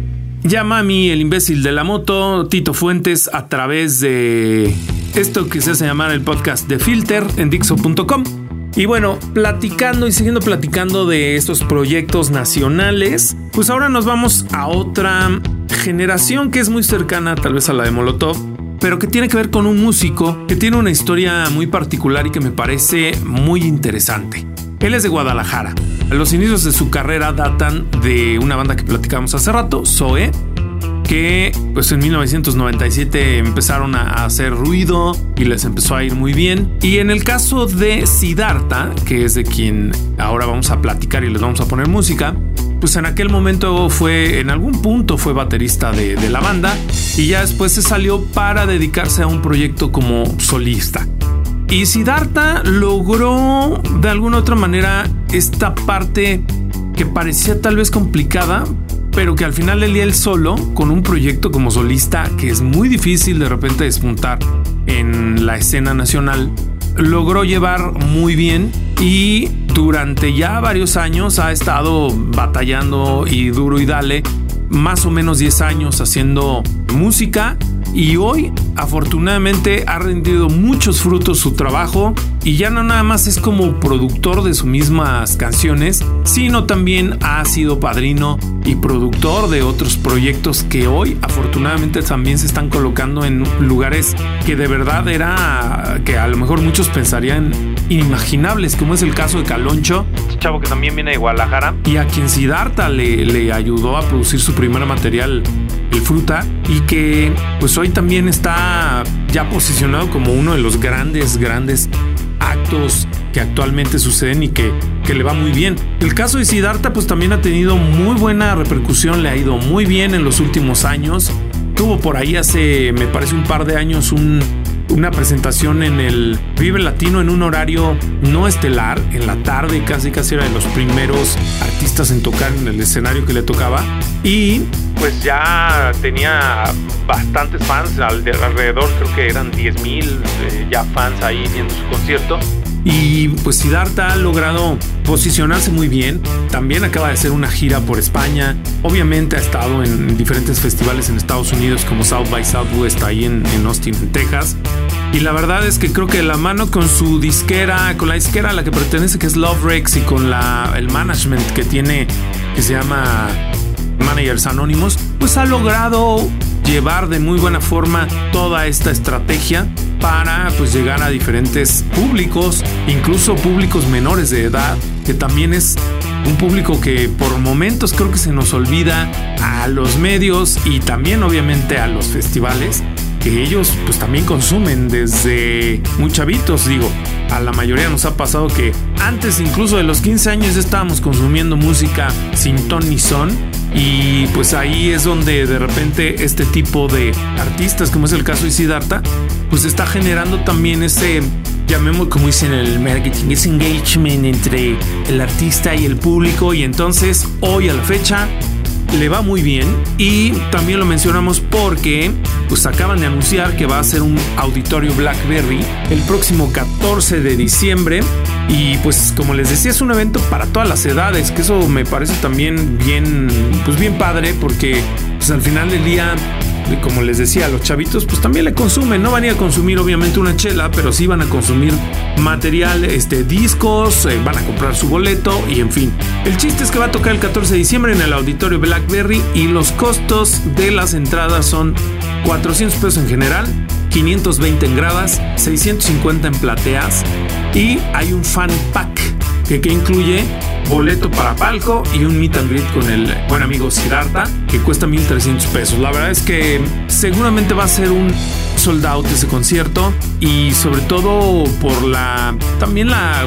Yamami, 0.44 1.10
el 1.10 1.20
imbécil 1.20 1.62
de 1.62 1.72
la 1.72 1.84
moto, 1.84 2.46
Tito 2.48 2.74
Fuentes, 2.74 3.28
a 3.32 3.48
través 3.48 4.00
de 4.00 4.74
esto 5.14 5.48
que 5.48 5.60
se 5.60 5.72
hace 5.72 5.86
llamar 5.86 6.12
el 6.12 6.20
podcast 6.20 6.68
de 6.68 6.78
Filter 6.78 7.24
en 7.36 7.50
Dixo.com. 7.50 8.24
Y 8.76 8.86
bueno, 8.86 9.18
platicando 9.32 10.06
y 10.06 10.12
siguiendo 10.12 10.40
platicando 10.40 11.06
de 11.06 11.36
estos 11.36 11.62
proyectos 11.64 12.30
nacionales, 12.30 13.36
pues 13.52 13.70
ahora 13.70 13.88
nos 13.88 14.04
vamos 14.04 14.46
a 14.52 14.66
otra 14.66 15.30
generación 15.68 16.50
que 16.50 16.60
es 16.60 16.68
muy 16.68 16.82
cercana 16.82 17.34
tal 17.34 17.54
vez 17.54 17.68
a 17.68 17.72
la 17.72 17.84
de 17.84 17.90
Molotov, 17.90 18.36
pero 18.80 18.98
que 18.98 19.06
tiene 19.06 19.28
que 19.28 19.36
ver 19.36 19.50
con 19.50 19.66
un 19.66 19.82
músico 19.82 20.46
que 20.46 20.56
tiene 20.56 20.76
una 20.76 20.90
historia 20.90 21.48
muy 21.50 21.66
particular 21.66 22.26
y 22.26 22.30
que 22.30 22.40
me 22.40 22.50
parece 22.50 23.12
muy 23.24 23.62
interesante. 23.62 24.46
Él 24.84 24.92
es 24.92 25.02
de 25.02 25.08
Guadalajara. 25.08 25.74
Los 26.10 26.34
inicios 26.34 26.62
de 26.62 26.70
su 26.70 26.90
carrera 26.90 27.32
datan 27.32 27.90
de 28.02 28.38
una 28.38 28.54
banda 28.54 28.76
que 28.76 28.82
platicamos 28.82 29.34
hace 29.34 29.50
rato, 29.50 29.86
Zoe, 29.86 30.30
que 31.08 31.52
pues 31.72 31.90
en 31.90 32.00
1997 32.00 33.38
empezaron 33.38 33.94
a 33.94 34.26
hacer 34.26 34.52
ruido 34.52 35.16
y 35.36 35.46
les 35.46 35.64
empezó 35.64 35.96
a 35.96 36.04
ir 36.04 36.14
muy 36.14 36.34
bien. 36.34 36.76
Y 36.82 36.98
en 36.98 37.10
el 37.10 37.24
caso 37.24 37.66
de 37.66 38.06
Siddhartha, 38.06 38.90
que 39.06 39.24
es 39.24 39.32
de 39.32 39.44
quien 39.44 39.90
ahora 40.18 40.44
vamos 40.44 40.68
a 40.70 40.82
platicar 40.82 41.24
y 41.24 41.30
les 41.30 41.40
vamos 41.40 41.62
a 41.62 41.66
poner 41.66 41.88
música, 41.88 42.36
pues 42.78 42.96
en 42.96 43.06
aquel 43.06 43.30
momento 43.30 43.88
fue, 43.88 44.40
en 44.40 44.50
algún 44.50 44.82
punto 44.82 45.16
fue 45.16 45.32
baterista 45.32 45.92
de, 45.92 46.14
de 46.14 46.28
la 46.28 46.40
banda 46.40 46.76
y 47.16 47.28
ya 47.28 47.40
después 47.40 47.72
se 47.72 47.80
salió 47.80 48.22
para 48.22 48.66
dedicarse 48.66 49.22
a 49.22 49.26
un 49.28 49.40
proyecto 49.40 49.90
como 49.90 50.26
solista. 50.38 51.06
Y 51.68 51.86
Siddhartha 51.86 52.62
logró 52.62 53.80
de 54.00 54.08
alguna 54.08 54.38
otra 54.38 54.54
manera 54.54 55.08
esta 55.32 55.74
parte 55.74 56.42
que 56.96 57.06
parecía 57.06 57.60
tal 57.60 57.76
vez 57.76 57.90
complicada, 57.90 58.64
pero 59.12 59.34
que 59.34 59.44
al 59.44 59.52
final 59.52 59.82
él 59.82 59.96
y 59.96 60.00
él 60.00 60.14
solo, 60.14 60.56
con 60.74 60.90
un 60.90 61.02
proyecto 61.02 61.50
como 61.50 61.70
solista 61.70 62.30
que 62.38 62.50
es 62.50 62.60
muy 62.60 62.88
difícil 62.88 63.38
de 63.38 63.48
repente 63.48 63.84
despuntar 63.84 64.38
en 64.86 65.46
la 65.46 65.56
escena 65.56 65.94
nacional, 65.94 66.50
logró 66.96 67.44
llevar 67.44 67.92
muy 67.92 68.36
bien 68.36 68.70
y 69.00 69.48
durante 69.74 70.34
ya 70.34 70.60
varios 70.60 70.96
años 70.96 71.38
ha 71.38 71.50
estado 71.50 72.08
batallando 72.14 73.24
y 73.28 73.48
duro 73.48 73.80
y 73.80 73.86
dale, 73.86 74.22
más 74.68 75.04
o 75.06 75.10
menos 75.10 75.38
10 75.38 75.60
años 75.62 76.00
haciendo 76.00 76.62
música 76.92 77.56
y 77.94 78.16
hoy 78.16 78.52
afortunadamente 78.76 79.84
ha 79.86 79.98
rendido 79.98 80.48
muchos 80.48 81.00
frutos 81.00 81.38
su 81.38 81.52
trabajo. 81.52 82.14
Y 82.42 82.56
ya 82.56 82.68
no 82.68 82.82
nada 82.82 83.02
más 83.02 83.26
es 83.26 83.38
como 83.38 83.80
productor 83.80 84.42
de 84.42 84.52
sus 84.52 84.66
mismas 84.66 85.36
canciones, 85.36 86.04
sino 86.24 86.64
también 86.64 87.18
ha 87.22 87.42
sido 87.46 87.80
padrino 87.80 88.38
y 88.64 88.74
productor 88.74 89.48
de 89.48 89.62
otros 89.62 89.96
proyectos 89.96 90.62
que 90.64 90.86
hoy 90.86 91.16
afortunadamente 91.22 92.02
también 92.02 92.38
se 92.38 92.46
están 92.46 92.68
colocando 92.68 93.24
en 93.24 93.44
lugares 93.66 94.14
que 94.44 94.56
de 94.56 94.66
verdad 94.66 95.08
era 95.08 96.00
que 96.04 96.18
a 96.18 96.26
lo 96.26 96.36
mejor 96.36 96.60
muchos 96.60 96.88
pensarían 96.88 97.74
inimaginables, 97.88 98.76
como 98.76 98.94
es 98.94 99.02
el 99.02 99.14
caso 99.14 99.38
de 99.38 99.44
Caloncho, 99.44 100.06
chavo 100.38 100.60
que 100.60 100.68
también 100.68 100.94
viene 100.94 101.12
de 101.12 101.16
Guadalajara, 101.16 101.74
y 101.84 101.96
a 101.96 102.06
quien 102.06 102.28
Siddhartha 102.28 102.88
le, 102.88 103.24
le 103.24 103.52
ayudó 103.52 103.96
a 103.96 104.02
producir 104.02 104.40
su 104.40 104.54
primer 104.54 104.84
material, 104.86 105.42
Fruta, 106.00 106.44
y 106.68 106.80
que 106.80 107.32
pues 107.60 107.76
hoy 107.78 107.88
también 107.88 108.28
está 108.28 109.04
ya 109.32 109.48
posicionado 109.48 110.10
como 110.10 110.32
uno 110.32 110.52
de 110.52 110.58
los 110.58 110.78
grandes, 110.78 111.38
grandes 111.38 111.88
actos 112.40 113.08
que 113.32 113.40
actualmente 113.40 113.98
suceden 113.98 114.42
y 114.42 114.48
que, 114.48 114.72
que 115.04 115.14
le 115.14 115.24
va 115.24 115.34
muy 115.34 115.52
bien. 115.52 115.76
El 116.00 116.14
caso 116.14 116.38
de 116.38 116.44
Siddhartha 116.44 116.92
pues 116.92 117.06
también 117.06 117.32
ha 117.32 117.40
tenido 117.40 117.76
muy 117.76 118.16
buena 118.16 118.54
repercusión, 118.54 119.22
le 119.22 119.28
ha 119.28 119.36
ido 119.36 119.56
muy 119.56 119.84
bien 119.84 120.14
en 120.14 120.24
los 120.24 120.40
últimos 120.40 120.84
años. 120.84 121.32
Tuvo 121.74 121.98
por 121.98 122.16
ahí 122.16 122.36
hace, 122.36 122.92
me 122.92 123.06
parece, 123.06 123.34
un 123.34 123.44
par 123.44 123.64
de 123.64 123.76
años 123.76 124.12
un, 124.12 124.40
una 124.94 125.10
presentación 125.10 125.82
en 125.82 125.98
el 125.98 126.38
Vive 126.56 126.78
Latino 126.78 127.20
en 127.20 127.28
un 127.28 127.42
horario 127.42 127.96
no 128.22 128.46
estelar, 128.46 129.00
en 129.12 129.26
la 129.26 129.34
tarde, 129.42 129.82
casi 129.84 130.12
casi 130.12 130.36
era 130.36 130.44
de 130.44 130.50
los 130.50 130.64
primeros 130.66 131.36
artistas 131.60 132.12
en 132.12 132.22
tocar 132.22 132.52
en 132.52 132.68
el 132.68 132.80
escenario 132.80 133.26
que 133.26 133.32
le 133.32 133.42
tocaba. 133.42 133.82
Y 134.22 134.60
pues 135.00 135.20
ya 135.22 135.90
tenía 136.00 136.64
bastantes 137.08 137.62
fans, 137.66 137.98
alrededor 137.98 138.88
creo 139.00 139.14
que 139.16 139.28
eran 139.28 139.50
10 139.50 139.82
mil 139.82 140.04
eh, 140.42 140.66
ya 140.70 140.84
fans 140.84 141.20
ahí 141.22 141.44
viendo 141.52 141.74
su 141.74 141.84
concierto. 141.88 142.38
Y 142.84 143.28
pues 143.28 143.56
Siddhartha 143.56 144.12
ha 144.12 144.16
logrado 144.16 144.78
posicionarse 145.04 145.70
muy 145.70 145.88
bien. 145.88 146.20
También 146.50 146.84
acaba 146.84 147.08
de 147.08 147.14
hacer 147.14 147.30
una 147.30 147.48
gira 147.48 147.80
por 147.80 147.98
España. 147.98 148.56
Obviamente 148.82 149.36
ha 149.36 149.40
estado 149.40 149.84
en 149.84 150.16
diferentes 150.16 150.58
festivales 150.58 151.08
en 151.08 151.16
Estados 151.16 151.52
Unidos 151.52 151.84
como 151.84 152.04
South 152.04 152.28
by 152.30 152.44
Southwest 152.44 153.02
ahí 153.02 153.24
en, 153.24 153.46
en 153.54 153.66
Austin, 153.66 153.94
en 153.94 154.10
Texas. 154.10 154.56
Y 155.12 155.20
la 155.20 155.30
verdad 155.30 155.64
es 155.64 155.78
que 155.78 155.92
creo 155.92 156.08
que 156.08 156.22
la 156.22 156.36
mano 156.36 156.70
con 156.70 156.88
su 156.88 157.20
disquera, 157.20 157.96
con 157.96 158.08
la 158.08 158.14
disquera 158.14 158.50
a 158.50 158.52
la 158.52 158.64
que 158.64 158.72
pertenece 158.72 159.18
que 159.18 159.26
es 159.26 159.36
Love 159.36 159.62
Rex 159.62 159.96
y 159.96 160.00
con 160.00 160.32
el 160.74 160.90
management 160.90 161.52
que 161.52 161.62
tiene 161.62 162.08
que 162.56 162.62
se 162.62 162.72
llama 162.72 163.28
Managers 164.04 164.46
Anónimos, 164.46 164.98
pues 165.20 165.36
ha 165.36 165.44
logrado 165.44 166.28
llevar 166.64 167.08
de 167.08 167.20
muy 167.20 167.38
buena 167.38 167.60
forma 167.60 168.08
toda 168.32 168.66
esta 168.66 168.90
estrategia 168.90 169.68
para 170.04 170.50
pues 170.58 170.74
llegar 170.74 171.02
a 171.02 171.08
diferentes 171.08 171.82
públicos, 171.94 172.62
incluso 172.86 173.36
públicos 173.36 173.86
menores 173.86 174.28
de 174.28 174.44
edad, 174.44 174.76
que 175.06 175.14
también 175.14 175.54
es 175.54 175.76
un 176.26 176.36
público 176.36 176.78
que 176.78 177.08
por 177.08 177.38
momentos 177.38 177.94
creo 177.94 178.10
que 178.10 178.18
se 178.18 178.30
nos 178.30 178.52
olvida 178.52 179.10
a 179.40 179.66
los 179.66 179.96
medios 179.96 180.58
y 180.66 180.80
también 180.80 181.22
obviamente 181.22 181.78
a 181.78 181.86
los 181.86 182.08
festivales 182.08 182.82
que 183.22 183.42
ellos 183.42 183.72
pues 183.86 183.98
también 183.98 184.26
consumen 184.26 184.90
desde 184.90 185.80
muy 185.98 186.10
chavitos, 186.10 186.66
digo, 186.66 186.90
a 187.30 187.40
la 187.40 187.52
mayoría 187.52 187.88
nos 187.88 188.04
ha 188.04 188.14
pasado 188.14 188.48
que 188.48 188.74
antes 189.00 189.40
incluso 189.40 189.78
de 189.78 189.84
los 189.84 190.02
15 190.02 190.28
años 190.28 190.56
estábamos 190.56 191.00
consumiendo 191.00 191.56
música 191.56 192.08
sin 192.34 192.68
ton 192.68 192.86
ni 192.90 192.98
son 192.98 193.30
y 193.74 194.26
pues 194.28 194.54
ahí 194.54 194.90
es 194.90 195.04
donde 195.04 195.46
de 195.46 195.58
repente 195.58 196.24
este 196.24 196.44
tipo 196.44 196.86
de 196.86 197.12
artistas, 197.38 197.90
como 197.90 198.06
es 198.06 198.12
el 198.12 198.22
caso 198.22 198.44
de 198.44 198.52
Siddhartha, 198.52 199.02
pues 199.50 199.64
está 199.64 199.84
generando 199.84 200.40
también 200.44 200.82
ese, 200.84 201.22
llamemos 201.66 202.08
como 202.08 202.28
dicen 202.28 202.52
en 202.52 202.60
el 202.60 202.78
marketing, 202.78 203.30
ese 203.30 203.48
engagement 203.48 204.24
entre 204.24 204.76
el 205.08 205.20
artista 205.20 205.74
y 205.74 205.84
el 205.86 205.96
público. 205.96 206.54
Y 206.54 206.62
entonces 206.62 207.26
hoy 207.40 207.68
a 207.68 207.74
la 207.74 207.82
fecha 207.82 208.28
le 208.98 209.08
va 209.08 209.22
muy 209.22 209.42
bien 209.42 209.66
y 209.98 210.32
también 210.50 210.78
lo 210.78 210.86
mencionamos 210.86 211.40
porque 211.40 212.10
pues 212.48 212.66
acaban 212.66 213.00
de 213.00 213.06
anunciar 213.06 213.56
que 213.56 213.66
va 213.66 213.78
a 213.78 213.84
ser 213.84 214.02
un 214.02 214.16
auditorio 214.36 214.94
Blackberry 214.94 215.60
el 215.90 216.00
próximo 216.02 216.52
14 216.52 217.20
de 217.20 217.36
diciembre. 217.36 218.00
Y 218.48 218.76
pues 218.78 219.14
como 219.16 219.32
les 219.32 219.48
decía 219.48 219.70
es 219.70 219.80
un 219.80 219.90
evento 219.90 220.20
para 220.30 220.46
todas 220.46 220.68
las 220.68 220.84
edades 220.84 221.30
que 221.30 221.42
eso 221.42 221.66
me 221.66 221.86
parece 221.86 222.14
también 222.20 222.76
bien 222.76 223.28
pues 223.64 223.80
bien 223.80 223.96
padre 223.96 224.34
porque 224.38 224.82
pues 225.16 225.30
al 225.30 225.40
final 225.40 225.70
del 225.70 225.82
día 225.82 226.14
como 226.82 227.02
les 227.02 227.18
decía, 227.18 227.48
los 227.48 227.62
chavitos 227.62 228.04
pues 228.04 228.20
también 228.20 228.44
le 228.44 228.54
consumen, 228.54 229.02
no 229.02 229.10
van 229.10 229.24
a 229.24 229.34
consumir 229.34 229.78
obviamente 229.78 230.18
una 230.18 230.36
chela, 230.36 230.70
pero 230.70 230.92
sí 230.92 231.06
van 231.06 231.22
a 231.22 231.26
consumir 231.26 231.72
material, 232.18 232.84
este, 232.84 233.24
discos, 233.24 234.06
eh, 234.06 234.20
van 234.24 234.38
a 234.38 234.42
comprar 234.42 234.74
su 234.74 234.88
boleto 234.88 235.42
y 235.48 235.60
en 235.60 235.70
fin. 235.70 235.92
El 236.24 236.36
chiste 236.36 236.64
es 236.64 236.70
que 236.70 236.78
va 236.78 236.86
a 236.86 236.90
tocar 236.90 237.12
el 237.12 237.20
14 237.20 237.52
de 237.52 237.58
diciembre 237.58 237.92
en 237.92 238.00
el 238.00 238.12
auditorio 238.12 238.58
Blackberry 238.58 239.22
y 239.34 239.48
los 239.48 239.72
costos 239.72 240.42
de 240.56 240.70
las 240.70 240.94
entradas 240.94 241.46
son 241.46 241.74
400 242.24 242.78
pesos 242.78 242.98
en 242.98 243.08
general, 243.08 243.46
520 243.90 244.66
en 244.66 244.76
gradas, 244.76 245.20
650 245.36 246.28
en 246.28 246.34
plateas 246.34 247.04
y 247.54 247.78
hay 247.92 248.12
un 248.12 248.24
fan 248.24 248.50
pack 248.72 249.13
que, 249.46 249.60
que 249.60 249.72
incluye 249.72 250.24
boleto 250.68 251.10
para 251.10 251.34
palco 251.36 251.82
y 251.94 252.04
un 252.04 252.18
meet 252.18 252.36
and 252.36 252.50
greet 252.50 252.72
con 252.72 252.90
el 252.90 253.14
buen 253.28 253.42
amigo 253.42 253.70
Siddhartha 253.70 254.24
que 254.48 254.58
cuesta 254.60 254.86
1300 254.86 255.46
pesos. 255.48 255.78
La 255.78 255.90
verdad 255.90 256.10
es 256.10 256.22
que 256.22 256.60
seguramente 256.88 257.54
va 257.54 257.64
a 257.64 257.68
ser 257.68 257.90
un 257.90 258.12
sold 258.56 258.86
out 258.86 259.06
ese 259.06 259.26
concierto 259.26 259.92
y 260.20 260.52
sobre 260.52 260.80
todo 260.82 261.44
por 261.60 261.82
la 261.82 262.34
también 262.58 262.88
la 262.90 263.26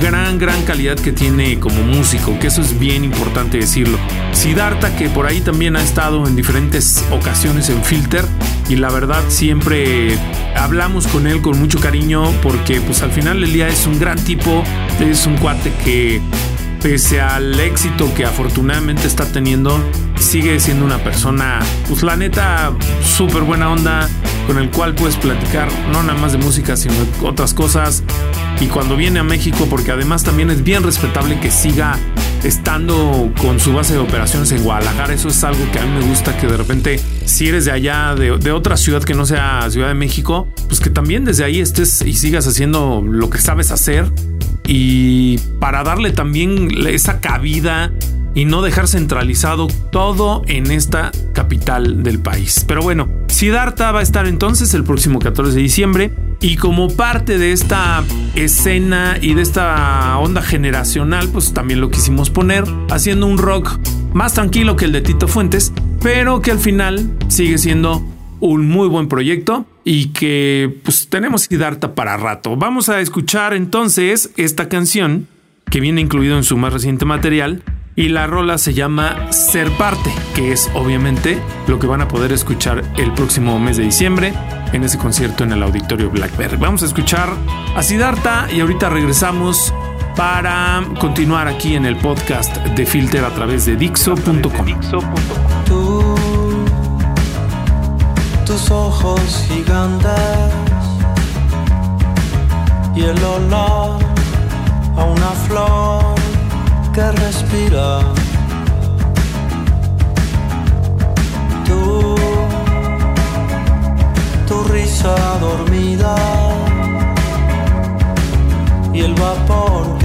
gran 0.00 0.38
gran 0.38 0.62
calidad 0.64 0.96
que 0.96 1.12
tiene 1.12 1.60
como 1.60 1.82
músico, 1.82 2.38
que 2.38 2.46
eso 2.46 2.62
es 2.62 2.78
bien 2.78 3.04
importante 3.04 3.58
decirlo. 3.58 3.98
Siddhartha 4.32 4.96
que 4.96 5.08
por 5.08 5.26
ahí 5.26 5.40
también 5.40 5.76
ha 5.76 5.82
estado 5.82 6.26
en 6.26 6.34
diferentes 6.34 7.04
ocasiones 7.10 7.68
en 7.68 7.84
Filter 7.84 8.24
y 8.68 8.76
la 8.76 8.90
verdad 8.90 9.22
siempre 9.28 10.18
hablamos 10.56 11.06
con 11.06 11.26
él 11.26 11.42
con 11.42 11.58
mucho 11.58 11.80
cariño 11.80 12.32
porque 12.42 12.80
pues 12.80 13.02
al 13.02 13.10
final 13.10 13.44
el 13.44 13.52
día 13.52 13.68
es 13.68 13.86
un 13.86 13.98
gran 13.98 14.18
tipo, 14.24 14.64
es 15.00 15.26
un 15.26 15.36
cuate 15.36 15.72
que 15.84 16.20
pese 16.82 17.20
al 17.20 17.60
éxito 17.60 18.12
que 18.14 18.24
afortunadamente 18.24 19.06
está 19.06 19.26
teniendo, 19.26 19.78
sigue 20.18 20.58
siendo 20.60 20.84
una 20.84 20.98
persona, 20.98 21.60
pues 21.88 22.02
la 22.02 22.16
neta, 22.16 22.72
súper 23.04 23.42
buena 23.42 23.70
onda, 23.70 24.08
con 24.50 24.58
el 24.58 24.68
cual 24.68 24.96
puedes 24.96 25.14
platicar 25.14 25.68
no 25.92 26.02
nada 26.02 26.18
más 26.18 26.32
de 26.32 26.38
música, 26.38 26.76
sino 26.76 26.94
otras 27.22 27.54
cosas. 27.54 28.02
Y 28.60 28.66
cuando 28.66 28.96
viene 28.96 29.20
a 29.20 29.22
México, 29.22 29.68
porque 29.70 29.92
además 29.92 30.24
también 30.24 30.50
es 30.50 30.64
bien 30.64 30.82
respetable 30.82 31.38
que 31.38 31.52
siga 31.52 31.96
estando 32.42 33.32
con 33.40 33.60
su 33.60 33.72
base 33.72 33.92
de 33.92 34.00
operaciones 34.00 34.50
en 34.50 34.64
Guadalajara. 34.64 35.14
Eso 35.14 35.28
es 35.28 35.44
algo 35.44 35.60
que 35.70 35.78
a 35.78 35.86
mí 35.86 36.00
me 36.00 36.04
gusta 36.04 36.36
que 36.36 36.48
de 36.48 36.56
repente, 36.56 37.00
si 37.26 37.46
eres 37.46 37.66
de 37.66 37.70
allá, 37.70 38.16
de, 38.16 38.38
de, 38.38 38.50
otra 38.50 38.76
ciudad 38.76 39.04
que 39.04 39.14
no 39.14 39.24
sea 39.24 39.70
Ciudad 39.70 39.86
de 39.86 39.94
México, 39.94 40.48
pues 40.66 40.80
que 40.80 40.90
también 40.90 41.24
desde 41.24 41.44
ahí 41.44 41.60
estés 41.60 42.02
y 42.02 42.14
sigas 42.14 42.48
haciendo 42.48 43.04
lo 43.08 43.30
que 43.30 43.38
sabes 43.38 43.70
hacer. 43.70 44.10
Y 44.66 45.38
para 45.60 45.84
darle 45.84 46.10
también 46.10 46.70
esa 46.88 47.20
cabida 47.20 47.92
y 48.34 48.46
no 48.46 48.62
dejar 48.62 48.88
centralizado 48.88 49.66
todo 49.90 50.42
en 50.46 50.70
esta 50.70 51.12
capital 51.34 52.02
del 52.02 52.18
país. 52.18 52.64
Pero 52.66 52.82
bueno, 52.82 53.08
Siddhartha 53.40 53.90
va 53.90 54.00
a 54.00 54.02
estar 54.02 54.26
entonces 54.26 54.74
el 54.74 54.84
próximo 54.84 55.18
14 55.18 55.56
de 55.56 55.62
diciembre 55.62 56.12
y 56.42 56.56
como 56.56 56.94
parte 56.94 57.38
de 57.38 57.52
esta 57.52 58.04
escena 58.34 59.16
y 59.18 59.32
de 59.32 59.40
esta 59.40 60.18
onda 60.18 60.42
generacional, 60.42 61.26
pues 61.32 61.54
también 61.54 61.80
lo 61.80 61.90
quisimos 61.90 62.28
poner 62.28 62.64
haciendo 62.90 63.24
un 63.24 63.38
rock 63.38 63.78
más 64.12 64.34
tranquilo 64.34 64.76
que 64.76 64.84
el 64.84 64.92
de 64.92 65.00
Tito 65.00 65.26
Fuentes, 65.26 65.72
pero 66.02 66.42
que 66.42 66.50
al 66.50 66.58
final 66.58 67.16
sigue 67.28 67.56
siendo 67.56 68.04
un 68.40 68.68
muy 68.68 68.88
buen 68.88 69.08
proyecto 69.08 69.64
y 69.84 70.08
que 70.08 70.78
pues 70.84 71.08
tenemos 71.08 71.44
Siddhartha 71.44 71.94
para 71.94 72.18
rato. 72.18 72.58
Vamos 72.58 72.90
a 72.90 73.00
escuchar 73.00 73.54
entonces 73.54 74.32
esta 74.36 74.68
canción 74.68 75.28
que 75.70 75.80
viene 75.80 76.02
incluido 76.02 76.36
en 76.36 76.44
su 76.44 76.58
más 76.58 76.74
reciente 76.74 77.06
material 77.06 77.62
y 78.00 78.08
la 78.08 78.26
rola 78.26 78.56
se 78.56 78.72
llama 78.72 79.30
Ser 79.30 79.70
Parte, 79.72 80.10
que 80.34 80.52
es 80.52 80.70
obviamente 80.72 81.38
lo 81.68 81.78
que 81.78 81.86
van 81.86 82.00
a 82.00 82.08
poder 82.08 82.32
escuchar 82.32 82.82
el 82.96 83.12
próximo 83.12 83.58
mes 83.58 83.76
de 83.76 83.82
diciembre 83.82 84.32
en 84.72 84.84
ese 84.84 84.96
concierto 84.96 85.44
en 85.44 85.52
el 85.52 85.62
auditorio 85.62 86.08
Blackberry. 86.08 86.56
Vamos 86.56 86.82
a 86.82 86.86
escuchar 86.86 87.28
a 87.76 87.82
Siddhartha 87.82 88.50
y 88.50 88.60
ahorita 88.60 88.88
regresamos 88.88 89.74
para 90.16 90.82
continuar 90.98 91.46
aquí 91.46 91.74
en 91.74 91.84
el 91.84 91.96
podcast 91.96 92.56
de 92.56 92.86
Filter 92.86 93.22
a 93.22 93.34
través 93.34 93.66
de 93.66 93.76
Dixo.com. 93.76 94.66
Tú, 95.66 96.16
tus 98.46 98.70
ojos 98.70 99.46
gigantes 99.46 100.10
y 102.96 103.02
el 103.02 103.22
olor 103.22 103.98
a 104.96 105.04
una 105.04 105.30
flor 105.46 106.19
que 106.92 107.12
respira. 107.12 108.00
Tú, 111.66 112.16
tu 114.48 114.64
risa 114.72 115.14
dormida 115.40 116.16
y 118.92 119.00
el 119.00 119.14
vapor 119.14 119.99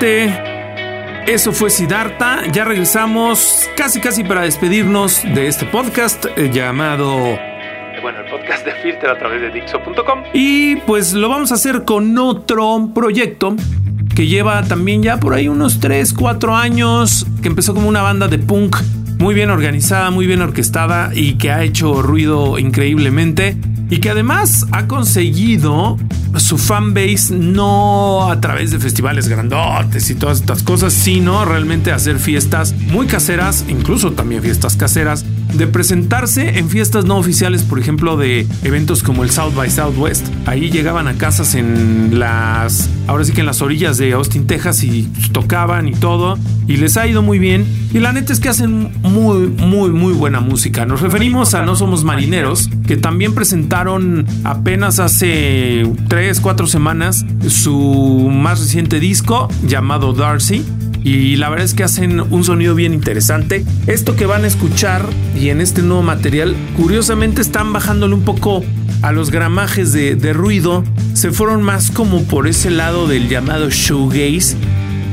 Eso 0.00 1.52
fue 1.52 1.70
Siddhartha. 1.70 2.46
Ya 2.52 2.64
regresamos 2.64 3.68
casi 3.76 4.00
casi 4.00 4.22
para 4.22 4.42
despedirnos 4.42 5.22
de 5.24 5.48
este 5.48 5.66
podcast 5.66 6.26
eh, 6.36 6.50
llamado 6.52 7.36
bueno, 8.00 8.20
el 8.20 8.30
podcast 8.30 8.64
de 8.64 8.72
Filter 8.74 9.10
a 9.10 9.18
través 9.18 9.40
de 9.40 9.50
Dixo.com. 9.50 10.22
Y 10.32 10.76
pues 10.76 11.14
lo 11.14 11.28
vamos 11.28 11.50
a 11.50 11.56
hacer 11.56 11.84
con 11.84 12.16
otro 12.16 12.90
proyecto 12.94 13.56
que 14.14 14.28
lleva 14.28 14.62
también 14.62 15.02
ya 15.02 15.18
por 15.18 15.34
ahí 15.34 15.48
unos 15.48 15.80
3, 15.80 16.12
4 16.12 16.56
años, 16.56 17.26
que 17.42 17.48
empezó 17.48 17.74
como 17.74 17.88
una 17.88 18.02
banda 18.02 18.28
de 18.28 18.38
punk 18.38 18.76
muy 19.18 19.34
bien 19.34 19.50
organizada, 19.50 20.10
muy 20.10 20.26
bien 20.26 20.42
orquestada 20.42 21.10
y 21.12 21.38
que 21.38 21.50
ha 21.50 21.64
hecho 21.64 22.02
ruido 22.02 22.58
increíblemente. 22.58 23.56
y 23.90 24.00
que 24.00 24.10
además 24.10 24.66
ha 24.72 24.86
conseguido 24.86 25.96
su 26.36 26.58
fanbase 26.58 27.34
no 27.34 28.30
a 28.30 28.40
través 28.40 28.70
de 28.70 28.78
festivales 28.78 29.28
grandotes 29.28 30.10
y 30.10 30.14
todas 30.14 30.40
estas 30.40 30.62
cosas, 30.62 30.92
sino 30.92 31.44
realmente 31.44 31.92
hacer 31.92 32.18
fiestas 32.18 32.74
muy 32.74 33.06
caseras, 33.06 33.64
incluso 33.68 34.12
también 34.12 34.42
fiestas 34.42 34.76
caseras, 34.76 35.24
de 35.54 35.66
presentarse 35.66 36.58
en 36.58 36.68
fiestas 36.68 37.04
no 37.04 37.16
oficiales, 37.16 37.62
por 37.62 37.78
ejemplo, 37.78 38.16
de 38.16 38.46
eventos 38.64 39.02
como 39.02 39.24
el 39.24 39.30
South 39.30 39.54
by 39.54 39.70
Southwest. 39.70 40.26
Ahí 40.46 40.70
llegaban 40.70 41.08
a 41.08 41.14
casas 41.14 41.54
en 41.54 42.18
las, 42.18 42.88
ahora 43.06 43.24
sí 43.24 43.32
que 43.32 43.40
en 43.40 43.46
las 43.46 43.62
orillas 43.62 43.98
de 43.98 44.12
Austin, 44.12 44.46
Texas 44.46 44.82
y 44.84 45.10
tocaban 45.32 45.88
y 45.88 45.92
todo. 45.92 46.38
Y 46.66 46.76
les 46.76 46.96
ha 46.96 47.06
ido 47.06 47.22
muy 47.22 47.38
bien. 47.38 47.66
Y 47.94 47.98
la 48.00 48.12
neta 48.12 48.32
es 48.32 48.40
que 48.40 48.50
hacen 48.50 48.92
muy, 49.02 49.48
muy, 49.48 49.90
muy 49.90 50.12
buena 50.12 50.40
música. 50.40 50.84
Nos 50.84 51.00
referimos 51.00 51.54
a 51.54 51.62
No 51.62 51.76
Somos 51.76 52.04
Marineros, 52.04 52.68
que 52.86 52.96
también 52.96 53.34
presentaron 53.34 54.26
apenas 54.44 54.98
hace 54.98 55.90
3, 56.08 56.40
4 56.40 56.66
semanas 56.66 57.24
su 57.48 58.28
más 58.30 58.60
reciente 58.60 59.00
disco 59.00 59.48
llamado 59.66 60.12
Darcy 60.12 60.64
y 61.04 61.36
la 61.36 61.48
verdad 61.48 61.64
es 61.64 61.74
que 61.74 61.84
hacen 61.84 62.20
un 62.20 62.44
sonido 62.44 62.74
bien 62.74 62.92
interesante. 62.92 63.64
Esto 63.86 64.16
que 64.16 64.26
van 64.26 64.44
a 64.44 64.46
escuchar 64.48 65.08
y 65.38 65.48
en 65.50 65.60
este 65.60 65.82
nuevo 65.82 66.02
material, 66.02 66.54
curiosamente 66.76 67.40
están 67.40 67.72
bajándole 67.72 68.14
un 68.14 68.22
poco 68.22 68.64
a 69.02 69.12
los 69.12 69.30
gramajes 69.30 69.92
de, 69.92 70.32
ruido. 70.32 70.84
Se 71.14 71.30
fueron 71.30 71.62
más 71.62 71.90
como 71.90 72.24
por 72.24 72.46
ese 72.46 72.70
lado 72.70 73.06
del 73.06 73.28
llamado 73.28 73.70
showgaze. 73.70 74.56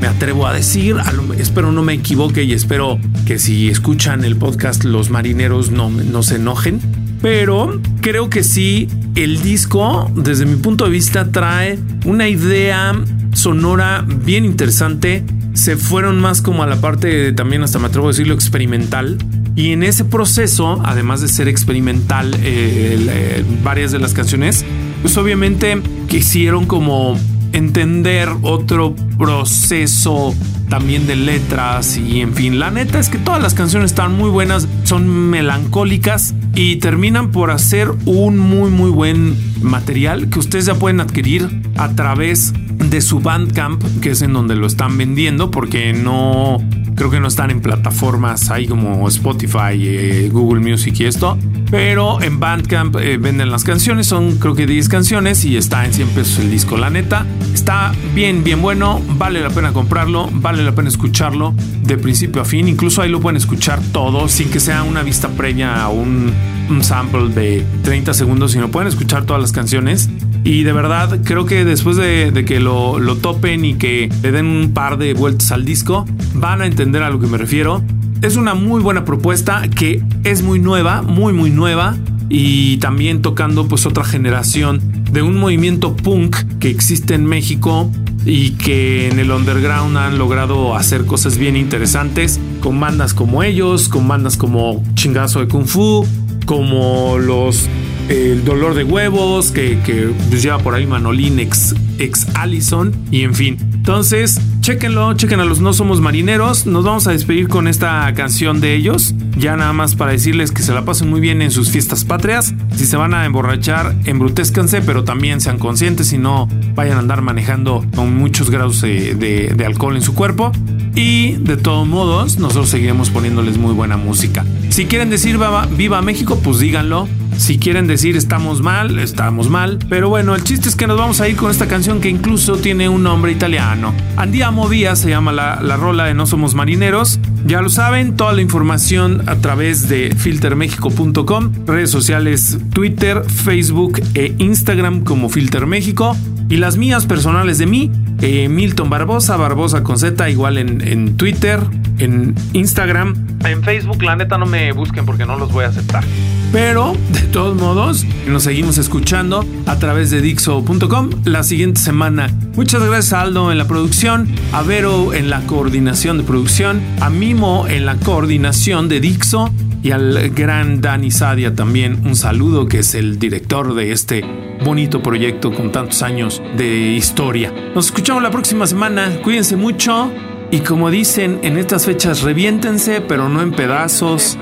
Me 0.02 0.08
atrevo 0.08 0.46
a 0.46 0.54
decir, 0.54 0.98
espero 1.38 1.72
no 1.72 1.82
me 1.82 1.94
equivoque 1.94 2.44
y 2.44 2.54
espero 2.54 3.00
que 3.26 3.40
si 3.40 3.70
escuchan 3.70 4.26
el 4.26 4.36
podcast 4.36 4.84
los 4.84 5.10
marineros 5.10 5.72
no, 5.72 5.90
no 5.90 6.24
se 6.24 6.36
enojen. 6.36 6.80
Pero 7.22 7.82
creo 8.02 8.30
que 8.30 8.44
sí, 8.44 8.88
el 9.16 9.42
disco, 9.42 10.12
desde 10.16 10.46
mi 10.46 10.58
punto 10.58 10.86
de 10.86 10.92
vista, 10.92 11.32
trae 11.32 11.80
una 12.06 12.28
idea 12.28 12.94
sonora 13.34 14.06
bien 14.06 14.46
interesante 14.46 15.24
se 15.56 15.78
fueron 15.78 16.20
más 16.20 16.42
como 16.42 16.62
a 16.62 16.68
la 16.68 16.76
parte 16.76 17.34
también 17.34 17.64
hasta 17.64 17.80
me 17.80 17.88
atrevo 17.88 18.08
a 18.08 18.12
decirlo 18.12 18.34
experimental. 18.36 19.18
Y 19.56 19.72
en 19.72 19.84
ese 19.84 20.06
proceso 20.06 20.82
además 20.86 21.22
de 21.22 21.30
ser 21.30 21.48
experimental 21.48 22.34
eh, 22.36 22.98
eh, 23.10 23.44
varias 23.64 23.92
de 23.92 24.00
las 24.00 24.14
canciones 24.14 24.66
pues 25.02 25.18
obviamente 25.18 25.82
quisieron 26.08 26.66
como 26.66 27.18
entender 27.54 28.28
otro 28.42 28.96
proceso 29.18 30.36
también 30.70 31.08
de 31.08 31.16
letras 31.16 31.98
y 31.98 32.22
en 32.22 32.34
fin, 32.34 32.60
la 32.60 32.72
neta 32.72 33.00
es 33.00 33.10
que 33.10 33.18
todas 33.18 33.42
las 33.42 33.54
canciones 33.54 33.92
están 33.92 34.14
muy 34.18 34.30
buenas, 34.30 34.68
son 34.84 35.08
melancólicas 35.30 36.34
y 36.54 36.78
terminan 36.78 37.32
por 37.32 37.52
hacer 37.52 37.92
un 38.06 38.38
muy 38.38 38.72
muy 38.72 38.90
buen 38.90 39.38
material 39.62 40.30
que 40.30 40.40
ustedes 40.40 40.66
ya 40.66 40.76
pueden 40.76 41.00
adquirir 41.00 41.62
a 41.78 41.94
través 41.94 42.52
de 42.90 43.02
su 43.02 43.20
Bandcamp, 43.20 43.84
que 44.02 44.12
es 44.12 44.22
en 44.22 44.34
donde 44.34 44.56
lo 44.56 44.68
están 44.68 44.98
vendiendo, 44.98 45.52
porque 45.52 45.94
no 45.94 46.60
creo 46.96 47.10
que 47.10 47.20
no 47.20 47.28
están 47.28 47.52
en 47.52 47.62
plataformas 47.62 48.50
ahí 48.50 48.68
como 48.68 49.08
Spotify, 49.08 49.74
eh, 49.76 50.30
Google 50.32 50.62
Music 50.62 50.96
y 51.00 51.06
esto. 51.06 51.38
Pero 51.70 52.22
en 52.22 52.40
Bandcamp 52.40 52.96
eh, 52.98 53.18
venden 53.18 53.52
las 53.52 53.64
canciones, 53.64 54.08
son 54.08 54.38
creo 54.38 54.56
que 54.56 54.66
10 54.66 54.88
canciones 54.88 55.44
y 55.46 55.58
está 55.58 55.86
en 55.86 55.94
100 55.94 56.10
pesos 56.10 56.40
el 56.40 56.52
disco. 56.52 56.78
La 56.78 56.90
neta, 56.90 57.26
está 57.54 57.94
bien, 58.14 58.44
bien 58.44 58.62
bueno, 58.62 59.02
vale 59.18 59.42
la 59.42 59.50
pena 59.50 59.74
comprarlo, 59.74 60.30
vale 60.32 60.64
la 60.64 60.74
pena 60.74 60.90
escucharlo 60.90 61.54
de 61.84 61.98
principio 61.98 62.42
a 62.42 62.46
fin. 62.46 62.68
Incluso 62.68 63.02
ahí 63.02 63.10
lo 63.10 63.20
pueden 63.20 63.38
escuchar 63.38 63.80
todo 63.92 64.28
sin 64.28 64.50
que 64.50 64.60
sea 64.60 64.84
una 64.84 65.04
vista 65.04 65.28
previa 65.30 65.84
a 65.84 65.90
un, 65.90 66.32
un 66.70 66.84
sample 66.84 67.30
de 67.30 67.66
30 67.84 68.14
segundos, 68.14 68.52
sino 68.54 68.70
pueden 68.70 68.88
escuchar 68.88 69.26
todas 69.26 69.42
las 69.42 69.52
canciones. 69.52 70.10
Y 70.46 70.62
de 70.62 70.74
verdad, 70.74 71.22
creo 71.24 71.48
que 71.48 71.66
después 71.66 71.98
de, 71.98 72.46
que 72.46 72.60
lo, 72.60 73.00
lo, 73.00 73.16
topen 73.18 73.66
y 73.66 73.74
que 73.74 74.10
le 74.22 74.32
den 74.32 74.46
un 74.46 74.74
par 74.76 75.00
de 75.00 75.16
vueltas 75.16 75.52
al 75.52 75.66
disco, 75.66 76.06
van 76.36 76.62
a 76.62 76.68
entender 76.68 77.02
a 77.02 77.10
lo 77.10 77.20
que 77.20 77.26
me 77.26 77.40
refiero. 77.40 77.84
Es 78.22 78.36
una 78.38 78.54
muy 78.54 78.80
buena 78.84 79.06
propuesta 79.06 79.64
que 79.68 80.04
es 80.24 80.44
muy 80.44 80.60
nueva, 80.60 81.02
muy, 81.02 81.34
muy 81.34 81.50
nueva. 81.50 81.98
Y 82.30 82.78
también 82.78 83.24
tocando 83.24 83.68
pues 83.68 83.88
otra 83.88 84.04
generación 84.04 84.82
de 85.12 85.24
un 85.24 85.36
movimiento 85.36 85.96
punk 85.96 86.36
que 86.60 86.70
existe 86.70 87.16
en 87.16 87.26
México 87.26 87.90
y 88.24 88.52
que 88.52 89.10
en 89.10 89.18
el 89.18 89.32
underground 89.32 89.98
han 89.98 90.20
logrado 90.20 90.76
hacer 90.76 91.06
cosas 91.06 91.40
bien 91.40 91.56
interesantes 91.56 92.40
con 92.60 92.80
bandas 92.80 93.16
como 93.16 93.42
ellos, 93.42 93.90
con 93.90 94.08
bandas 94.08 94.38
como 94.38 94.84
Chingazo 94.94 95.40
de 95.40 95.48
Kung 95.48 95.66
Fu, 95.66 96.06
como 96.46 97.18
los 97.18 97.68
el 98.10 98.44
dolor 98.46 98.76
de 98.76 98.84
huevos 98.84 99.52
que, 99.52 99.80
que 99.86 100.12
pues, 100.30 100.44
lleva 100.44 100.60
por 100.60 100.76
ahí 100.76 100.86
Manolín 100.86 101.40
ex, 101.40 101.76
ex 102.00 102.28
Allison 102.36 102.94
y 103.12 103.22
en 103.24 103.34
fin. 103.34 103.58
Entonces, 103.74 104.40
chequenlo, 104.62 105.14
chequen 105.14 105.40
a 105.40 105.46
los 105.46 105.60
No 105.60 105.74
Somos 105.74 106.02
Marineros. 106.02 106.66
Nos 106.66 106.84
vamos 106.84 107.08
a 107.08 107.12
despedir 107.12 107.48
con 107.48 107.68
esta 107.68 108.12
canción 108.16 108.62
de 108.62 108.76
ellos. 108.76 109.14
Ya 109.38 109.56
nada 109.56 109.74
más 109.74 109.96
para 109.96 110.12
decirles 110.12 110.52
que 110.52 110.64
se 110.64 110.74
la 110.74 110.86
pasen 110.86 111.10
muy 111.10 111.22
bien 111.22 111.42
en 111.42 111.52
sus 111.52 111.70
fiestas 111.70 112.04
patrias. 112.06 112.54
Si 112.76 112.86
se 112.86 112.98
van 112.98 113.14
a 113.14 113.26
emborrachar, 113.26 113.96
embrutezcanse, 114.06 114.82
pero 114.82 115.04
también 115.04 115.42
sean 115.42 115.60
conscientes 115.60 116.14
y 116.14 116.18
no 116.18 116.48
vayan 116.74 116.98
a 116.98 117.00
andar 117.00 117.22
manejando 117.22 117.86
con 117.96 118.16
muchos 118.16 118.50
grados 118.50 118.82
de, 118.82 119.14
de 119.14 119.66
alcohol 119.66 119.96
en 119.96 120.02
su 120.02 120.16
cuerpo. 120.16 120.52
Y 120.96 121.34
de 121.34 121.58
todos 121.58 121.88
modos, 121.88 122.40
nosotros 122.40 122.70
seguiremos 122.70 123.10
poniéndoles 123.10 123.58
muy 123.58 123.74
buena 123.74 123.98
música. 123.98 124.46
Si 124.70 124.86
quieren 124.86 125.10
decir 125.10 125.40
viva 125.78 126.02
México, 126.02 126.40
pues 126.44 126.60
díganlo. 126.60 127.08
Si 127.38 127.60
quieren 127.60 127.86
decir 127.86 128.16
estamos 128.16 128.62
mal, 128.62 128.98
estamos 129.00 129.50
mal. 129.50 129.80
Pero 129.90 130.10
bueno, 130.10 130.36
el 130.36 130.44
chiste 130.44 130.70
es 130.70 130.76
que 130.76 130.88
nos 130.88 130.98
vamos 130.98 131.20
a 131.22 131.28
ir 131.28 131.36
con 131.36 131.52
esta 131.52 131.68
canción 131.68 132.00
que 132.00 132.10
incluso 132.10 132.58
tiene 132.58 132.88
un 132.88 133.04
nombre 133.04 133.32
italiano. 133.32 133.94
Andiamo 134.16 134.68
via 134.68 134.96
se 134.96 135.10
llama 135.10 135.32
la, 135.32 135.60
la 135.62 135.76
rola 135.76 136.06
de 136.06 136.14
No 136.14 136.26
Somos 136.26 136.56
Marineros. 136.56 137.20
Ya 137.46 137.62
lo 137.62 137.70
saben, 137.70 138.16
toda 138.16 138.34
la 138.34 138.42
información 138.42 139.24
a 139.28 139.36
través 139.36 139.88
de 139.90 140.16
filtermexico.com, 140.16 141.52
redes 141.68 141.92
sociales 141.92 142.58
Twitter, 142.74 143.24
Facebook 143.26 144.02
e 144.14 144.34
Instagram 144.40 145.04
como 145.04 145.30
Filter 145.30 145.68
México. 145.68 146.16
Y 146.50 146.58
las 146.58 146.78
mías 146.78 147.06
personales 147.06 147.58
de 147.58 147.66
mí, 147.66 147.92
eh, 148.22 148.50
Milton 148.50 148.90
Barbosa, 148.90 149.36
Barbosa 149.36 149.84
con 149.84 149.98
Z, 149.98 150.30
igual 150.30 150.58
en, 150.58 150.82
en 150.88 151.18
Twitter, 151.18 151.60
en 151.98 152.36
Instagram. 152.54 153.25
En 153.46 153.64
Facebook, 153.64 154.02
la 154.02 154.16
neta, 154.16 154.38
no 154.38 154.46
me 154.46 154.72
busquen 154.72 155.06
porque 155.06 155.26
no 155.26 155.38
los 155.38 155.52
voy 155.52 155.66
a 155.66 155.68
aceptar. 155.68 156.04
Pero, 156.52 156.96
de 157.12 157.22
todos 157.22 157.56
modos, 157.56 158.06
nos 158.28 158.44
seguimos 158.44 158.78
escuchando 158.78 159.46
a 159.66 159.78
través 159.78 160.10
de 160.10 160.22
Dixo.com 160.22 161.10
la 161.26 161.44
siguiente 161.44 161.82
semana. 161.82 162.30
Muchas 162.56 162.82
gracias 162.82 163.14
a 163.14 163.22
Aldo 163.22 163.52
en 163.52 163.58
la 163.58 163.68
producción, 163.68 164.34
a 164.54 164.62
Vero 164.62 165.14
en 165.14 165.30
la 165.30 165.42
coordinación 165.42 166.18
de 166.18 166.24
producción, 166.24 166.82
a 167.02 167.10
Mimo 167.10 167.68
en 167.68 167.86
la 167.86 167.96
coordinación 167.98 168.88
de 168.88 169.00
Dixo 169.00 169.52
y 169.84 169.92
al 169.92 170.32
gran 170.32 170.82
Dani 170.82 171.12
Sadia 171.12 171.54
también 171.54 172.02
un 172.08 172.16
saludo 172.16 172.68
que 172.68 172.80
es 172.80 172.96
el 172.96 173.20
director 173.20 173.76
de 173.76 173.92
este 173.92 174.26
bonito 174.64 175.04
proyecto 175.04 175.54
con 175.54 175.72
tantos 175.72 176.02
años 176.02 176.42
de 176.58 176.94
historia. 176.94 177.54
Nos 177.76 177.88
escuchamos 177.88 178.24
la 178.24 178.32
próxima 178.32 178.66
semana, 178.66 179.20
cuídense 179.24 179.56
mucho 179.56 180.12
y 180.56 180.62
como 180.62 180.90
dicen 180.90 181.40
en 181.44 181.58
estas 181.58 181.86
fechas 181.86 182.22
reviéntense 182.22 183.02
pero 183.02 183.28
no 183.28 183.42
en 183.42 183.52
pedazos. 183.52 184.38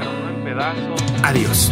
Adiós. 1.24 1.72